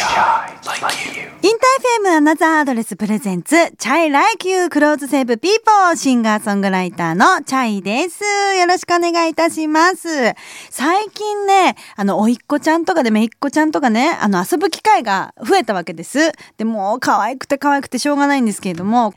[0.00, 1.19] chay like you.
[2.10, 8.24] アナザーアドレス presents、chay like you clothes save people シンガーソングライターの chay です。
[8.58, 10.08] よろしくお願いいたします。
[10.70, 16.32] 最近ね、あの、おいっ子ちゃんとかでめいっ子ちゃんとかね、あの、遊ぶ機会が増えたわけです。
[16.56, 19.14] でも可愛くて可愛くてしょうがないんですけれども、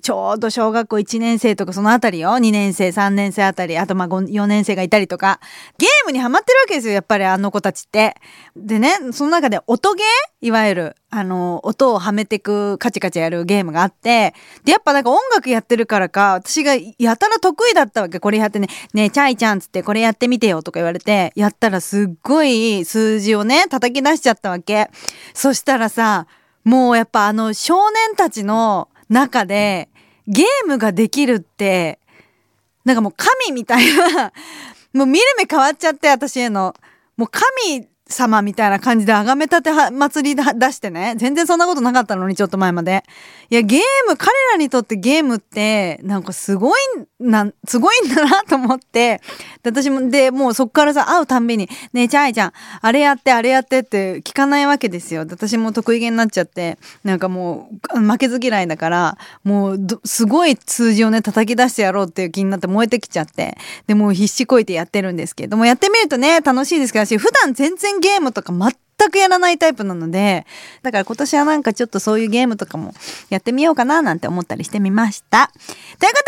[0.00, 2.30] ちょうど小学校1年生とかそのあたりよ。
[2.30, 5.40] 2年生、3年生あたり、あとまあ4年生がいたりとか、
[5.78, 8.14] ゲームにハマってるわけですよ、やっぱりあの子たちって。
[8.54, 18.18] でね、その中で音ゲーいわゆる、あの、音をはめてくカチカチやるゲームがあって、で、やっぱなんか音楽やってるからか、私がやたら得意だったわけ。
[18.18, 24.90] これやってね、ねえ、チャイちゃんつってこれやってみてよとか言われて、やったらすっごい数字をね、叩き出しちゃったわけ。
[25.32, 26.26] そしたらさ、
[26.64, 29.88] もうやっぱあの少年たちの中で
[30.26, 32.00] ゲームができるって、
[32.84, 34.32] なんかもう神みたいな、
[34.92, 36.74] もう見る目変わっちゃって、私への。
[37.16, 41.14] もう神様みたいな感じで崇めたて祭り出してね。
[41.16, 43.02] 全然そんなことなかったのに、ちょっと前まで。
[43.50, 46.80] いや、ゲーム、彼らにとってゲームって、なんかすごい、
[47.18, 49.20] なん、すごいんだなと思って。
[49.62, 55.26] で私も、で、もうそっからさ、会うたんびに、ねえ、チャイちゃん、あれやって、あれやってって聞かないわけですよ。
[55.28, 63.56] 私も得意げになっちゃって、なんかもう、負けず嫌いだから、もう、すごい数字をね、叩き出してやろうっていう気になって燃えてきちゃって。
[63.88, 70.46] で、もう必死こいてやってるんですけども、やってみるとね、楽しいですけど、私、普段全然ゲームとか全くやらないタイプなので、
[70.82, 72.94] だから今年はなんかちょっとそういうゲームとかも
[73.28, 75.50] やってみようかななんて思ったりしてみました。
[75.98, 76.22] というこ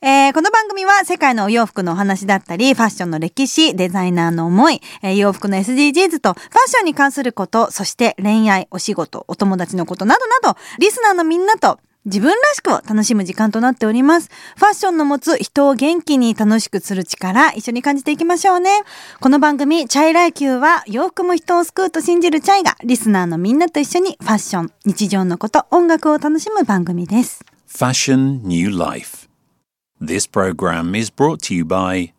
[0.00, 11.78] とで、えーこの番組は世界のお洋服のお話だったり、ファッションの歴史、デザイナーの思い、えー洋服の SDGs とファッションに関すること、そして恋愛、お仕事、お友達のことなどなど、リスナーのみんなと
[12.08, 14.30] 自分らしくを楽しむ時間となっております。
[14.56, 18.70] ファッションの持つ人を元気に楽しくする力、一緒に感じていきましょうね。
[19.20, 27.44] この番組、チャイライキューは洋服も人を救うと信じるチャイが、リスナーのみんなと一緒にファッション、日常のこと、音楽を楽しむ番組です。
[27.68, 29.28] Fashion New Life.
[30.00, 32.12] This program is brought to you by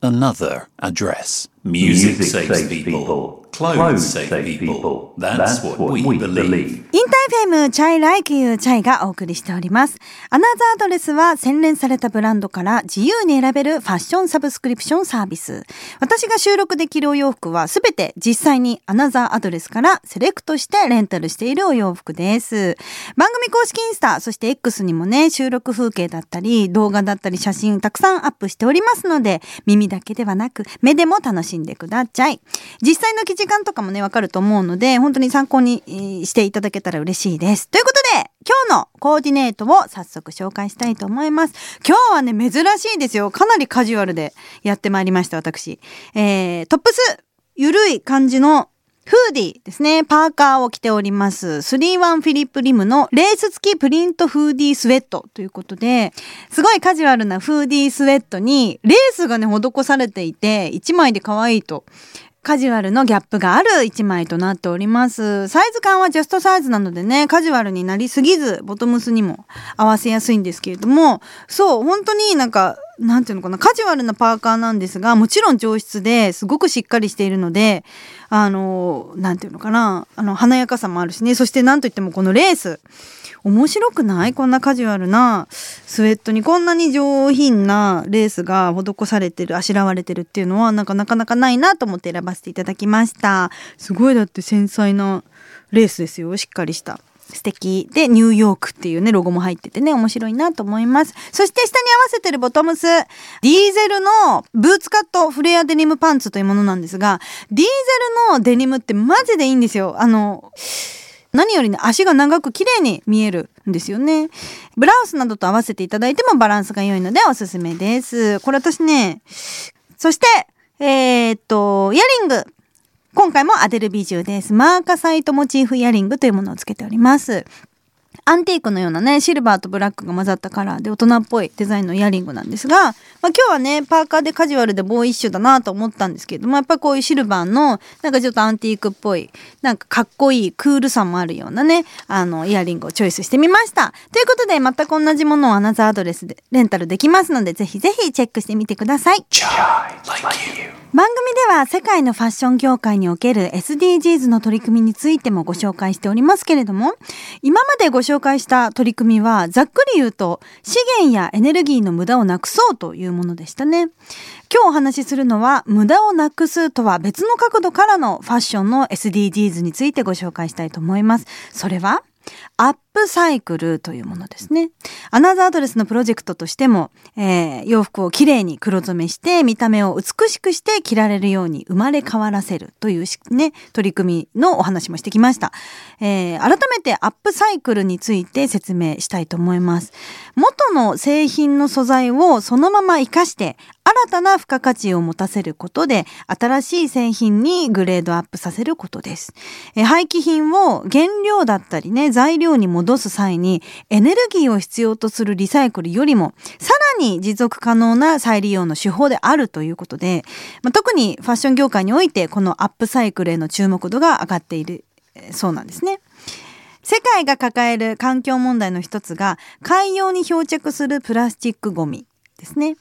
[0.00, 1.48] Another Address.
[1.64, 3.44] Music, saves people.
[3.50, 5.14] Clothes save people.
[5.18, 6.84] That's, what, we, believe.
[6.92, 9.98] インター FM chay like you chay がお送りしております。
[10.30, 15.64] アナザーアドレスは洗練されたブランドから自由に選べるファッションサブスクリプションサービス。
[15.98, 22.76] 私が収録で着るお洋服はすべて実際にアナザーアドレスからセレクトしてレンタルしているお洋服です。
[23.16, 32.40] 番組公式インスタ、そして X にもね、収録風景だったり、動画だったり写真たくさんアップしておりますので、耳だけではなく目でも楽しんでください。
[32.82, 35.82] 実際の記事感とかもね、わかると思うので、本当に参考に
[36.26, 37.68] していただけたら嬉しいです。
[37.68, 41.54] ということで、今日のコーディネートを早速紹介したいと思います。
[41.86, 43.30] 今日はね、珍しいですよ。
[43.30, 45.80] かなりカジュアルでやってまいりました、私。
[46.14, 47.18] えー、トップス、
[47.56, 48.68] ゆるい感じの
[49.08, 50.04] フーディーですね。
[50.04, 51.62] パーカーを着ております。
[51.62, 56.12] スリーワンフィリップリムのレース付きプリントフーディースウェットということで、
[56.50, 61.84] すごいカジュアルなフーディースウェットにレースがね、施されていて、1枚で可愛いと。
[62.42, 65.48] カジュアルのギャップがある1枚となっております。
[65.48, 69.44] サイズ感はジャストサイズなのでね、カジュアルになりすぎず、ボトムスにも
[69.76, 77.84] 合わせやすいんですけれども、そう、本当になんか、なんていうのかな、カジュアルなパーカーなんですが、もちろん上質ですごくしっかりしているので、
[78.30, 82.80] あの、なんていうのかな、あの、華やかさもあるしね、そしてなんといってもこのレース。
[83.44, 84.34] 面白くない？
[84.34, 93.50] こんなカジュアルなスウェットにこんなに上品なレースが施されてるあしらわれてるっていうのはなんかなかなかないなと思って選ばせていただきました。
[93.76, 95.22] すごいだって繊細な
[95.70, 96.36] レースですよ。
[96.36, 97.00] しっかりした。
[97.30, 97.90] 素敵。
[97.92, 101.12] でニューヨークっていうねロゴも入っててね面白いなと思います。
[101.30, 102.86] そして下に合わせてるボトムス。
[102.86, 107.20] ディーゼルのブーツカットフレアデニムパンツというものなんですが
[107.50, 107.72] ディーゼ
[108.32, 109.96] ルのデニムってマジでいいんですよ。
[109.98, 110.52] あの
[111.32, 114.28] 何よりね足が長く綺麗に見えるんですよね。
[114.76, 118.40] ブラウスなどと合わせていただいてもバランスが良いのでおすすめです。
[118.40, 119.22] これ私ね
[119.96, 120.26] そして
[120.80, 122.44] えーっとイヤリング。
[123.14, 124.52] 今回もアデルビジュです。
[124.52, 127.44] マーカサイトモチーフイヤリングというものをつけております。
[128.24, 139.30] アンティークのようなねシルバーとブラックが混ざったカラーで大人っぽいデザインのイヤリングなんですが、まあ、今日はねパーカーでカジュアルでボーイッシュだなと思ったんですけれどもやっぱこういうシルバーのなんかちょっとアンティークっぽい
[139.62, 143.92] なんかかっこいいクールさもあるようなねあのイヤリングをチョイスしてみました。
[144.12, 149.24] ということで全く同じものをアナザーアドレスでレンタルできますのでぜひぜひチェックしてみてください。
[150.94, 156.94] 番組では世界のファッション業界における SDGs の取り組みについてもご紹介しておりますけれども
[157.42, 163.90] 今までご紹介した取り組みはざっくり言うと資源やエネルギーの無駄をなくそうというものでしたね。
[164.50, 171.26] 今日お話しするのは無駄をなくすとは別の角度からのファッションの SDGs についてご紹介したいと思います。
[171.52, 172.02] それは
[172.56, 174.70] アップサイクルというものですね。
[175.12, 185.52] アナザードレスのプロジェクトとしても、えー、洋服をきれいに黒染めして見た目を美しくして着られるように生まれ変わらせるというね、取り組みのお話もしてきました。
[186.00, 189.92] えー、改めてアップサイクルについて説明したいと思います。
[190.34, 199.32] 元の製品の素材をそのまま活かして新たな付加価値を持たせることで新しい製品にグレードアップさせることです。
[199.76, 210.24] え廃棄品を原料だったりね材料に戻す際にエネルギーを必要とするリサイクルよりもさらに持続可能な再利用の手法であるということで、
[210.62, 214.84] まあ、特にファッション業界においてこのアップサイクルへの注目度が上がっている
[215.32, 216.00] そうなんですね。
[216.82, 222.06] 世界が抱える環境問題の一つが海洋に漂着するプラスチックごみ
[222.38, 222.76] ですね。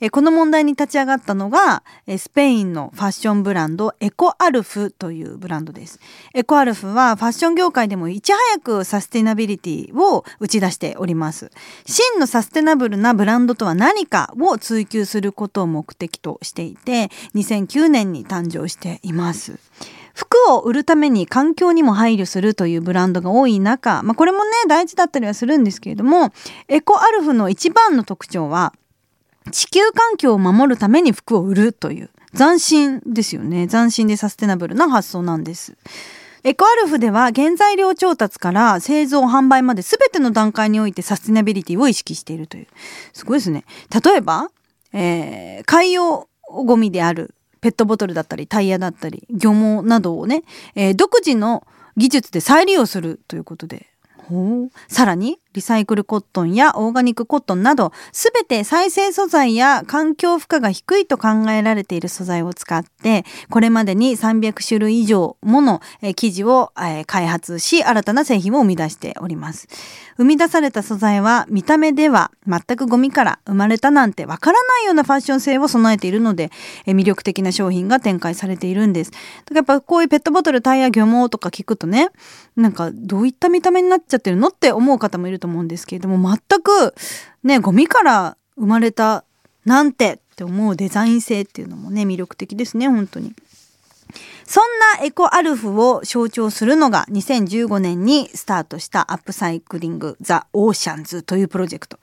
[0.00, 6.00] えこの問題に立ち上がったのがえスペインのファッションブランドエコアルフというブランドです。
[6.34, 11.50] エコアルフはファッション業界でもいち早くサステナビリティを打ち出しております。
[11.84, 19.58] 真のサステナブルなブランドとは何かを追求することを目的としていて2009年に誕生しています。
[20.14, 26.32] 服を売るために環境にも配慮するというブランドが多い中、まあ、これもね大事だったりはするんですけれども
[26.68, 28.72] エコアルフの一番の特徴は
[29.50, 33.68] 地球環境を守るために服を売るという斬新ですよね。
[33.68, 35.76] 斬新でサステナブルな発想なんです。
[36.44, 42.66] エコアルフでは原材料調達から製造販売まで全ての段階においてサステナビリティを意識しているという。
[43.12, 43.64] すごいですね。
[44.04, 44.50] 例えば、
[44.92, 50.42] えー、海洋ゴミであるペットボトルだったりタイヤだったり漁網などをね、
[50.74, 51.64] えー、独自の
[51.96, 53.86] 技術で再利用するということで。
[54.16, 54.70] ほう。
[54.88, 65.80] さらにリサイクルコットンやオーガニックコットンなど全て再生素材や環境負荷が低いと考えられている素材を使ってこれまでに300種類以上もの
[66.16, 66.72] 生地を
[67.06, 69.68] 開発し新たな製品を生み出しております。
[70.18, 76.50] 生み出された素材は見た目では全くゴミから生まれたなんてわからないようなファッション性を備えているので
[76.86, 79.10] 魅力的な商品が展開されているんです。
[79.10, 79.20] だか
[79.50, 82.10] らやっぱこういうペットボトルタイヤ漁網とか聞くとね
[82.56, 86.94] なんかどういった見た目になっちゃってるのって思う方もいると思うんですけれども全く
[87.42, 89.24] ねゴミから生まれた
[89.64, 93.34] なんてって思うデザイン性っていうのもね魅力的ですね本当に。
[94.44, 94.64] そん
[94.98, 101.98] なエコアルフを象徴するのが2015年にスタートした Upcycling the Oceans というプロジェクト。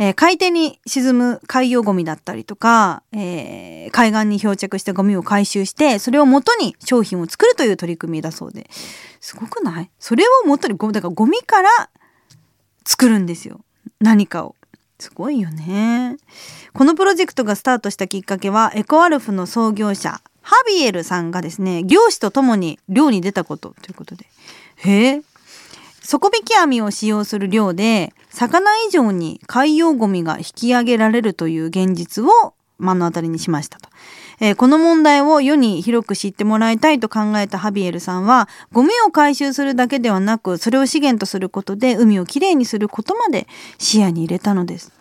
[0.00, 8.70] えー、海底に沈む海洋ゴミだったりとか、えー、海岸に漂着したゴミを回収してそれを元に商品を作るという取り組みだそうで
[9.20, 9.90] すごくない？
[9.98, 11.90] それを元にゴだからゴミから
[12.88, 13.60] 作るんですよ。
[14.00, 14.54] 何かを。
[14.98, 16.16] すごいよね。
[16.72, 24.24] このプロジェクトがスタートしたきっかけはエコアルフの創業者ハビエルさんがですね漁師と共に漁に出たことということで。
[24.76, 25.22] へえ。
[26.00, 33.88] 底引き網を使用する漁で魚以上に海洋ゴミが引き上げられるという現実を目の当たりにしましたと。
[34.40, 43.48] えー、この問題を世に広く知ってもらいたいと考えたハビエルさんはゴミを回収するだけではなくそれを資源とすることで海をきれいにすることまで
[43.78, 44.92] 視野に入れたのです。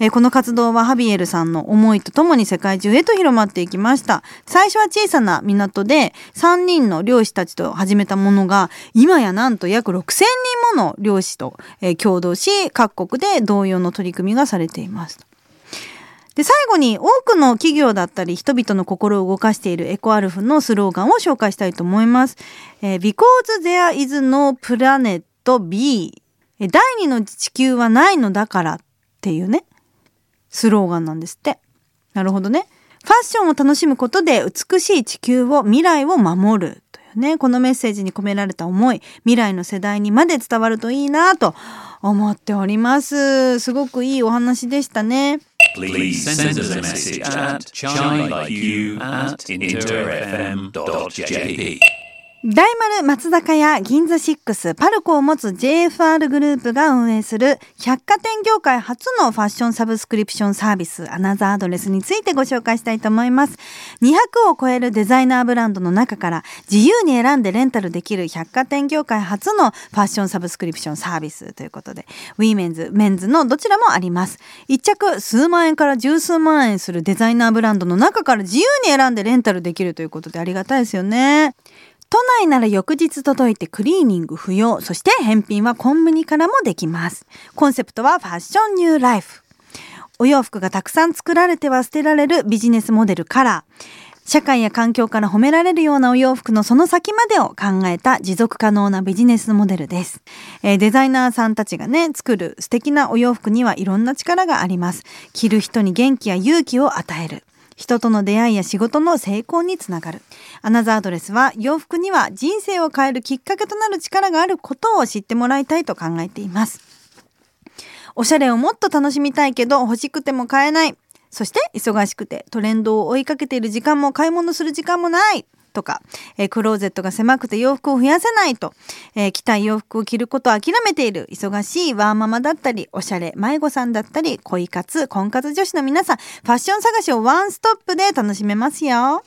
[0.00, 10.24] えー、この活動はハビエルさんの思いとともに世界中へと広まっていきました最初は小さな港で3人の漁師たちと始めたものが今やなんと約6,000
[10.72, 15.26] 人もの漁師と、えー、共同し各国で同様の取り組みがされています
[16.34, 22.36] で最後に多くの企業だったり人々の心を動かしているエコアルフのスローガンを紹介したいと思います。
[22.82, 23.14] えー、Because
[23.62, 25.22] there is no planet
[25.68, 26.22] B
[26.58, 28.78] 第二の地球はないのだからっ
[29.20, 29.64] ていうね
[30.48, 31.58] スローガンなんですって。
[32.14, 32.66] なるほどね。
[33.04, 41.54] ファッションを楽しむことで美しい地球を未来を守るというねこのメッセージに込められた思い未来の世代にまで伝わるといいなと
[42.04, 45.40] 思っておりますすごくいいお話でしたね
[45.74, 51.80] Please send us a message at chai like you at interfm.jp
[52.46, 63.56] 大丸松坂屋 GINZA SIX パルコを持つ JFR グループが運営する百貨店業界初のファッションサブスクリプションサービスアナザーアドレスについてご紹介したいと思います。
[64.02, 72.04] 200を超えるデザイナーブランドの中から自由に選んでレンタルできる百貨店業界初のファッションサブスクリプションサービスということで
[72.36, 74.38] ウィーメンズ、メンズのどちらもあります。
[74.68, 81.54] 一着数万円から十数万円するデザイナーブランドの中から自由に選んでレンタルできるということでありがたいですよね。
[82.14, 87.26] 都内なら翌日届いてクリーニング不要、そして返品はコンビニからもできます。
[87.56, 89.42] コンセプトはファッションニューライフ。
[90.20, 93.64] お洋服がたくさん作られては捨てられるビジネスモデルから、
[94.26, 100.22] 社会や環境から褒められるようなお洋服のその先までを考えた持続可能なビジネスモデルです。
[100.62, 105.02] えー、デザイナーさんたちがね、作る素敵なお洋服にはいろんな力があります。
[105.32, 107.43] 着る人に元気や勇気を与える。
[107.76, 110.22] 人との出会いや仕事の成功につながる。
[110.62, 116.80] アナザードレスは洋服には人生を変えるきっかけとなる力があることを知ってもらいたいと考えています。
[118.14, 120.96] おしゃれをもっと楽しみたいけど欲しくても買えない。
[121.30, 125.44] そして忙しくてトレンドを追いかけている時間も買い物する時間もない。
[125.74, 126.00] とか、
[126.38, 128.72] えー、クローゼットが狭くて洋服を増やせないと、
[129.14, 139.22] えー、着たい洋服を着ることを諦めている忙しいワーママだったり、おしゃれ迷子さんだったり、恋活、婚活女子の皆さん、ファッション探しをワンストップで楽しめますよ。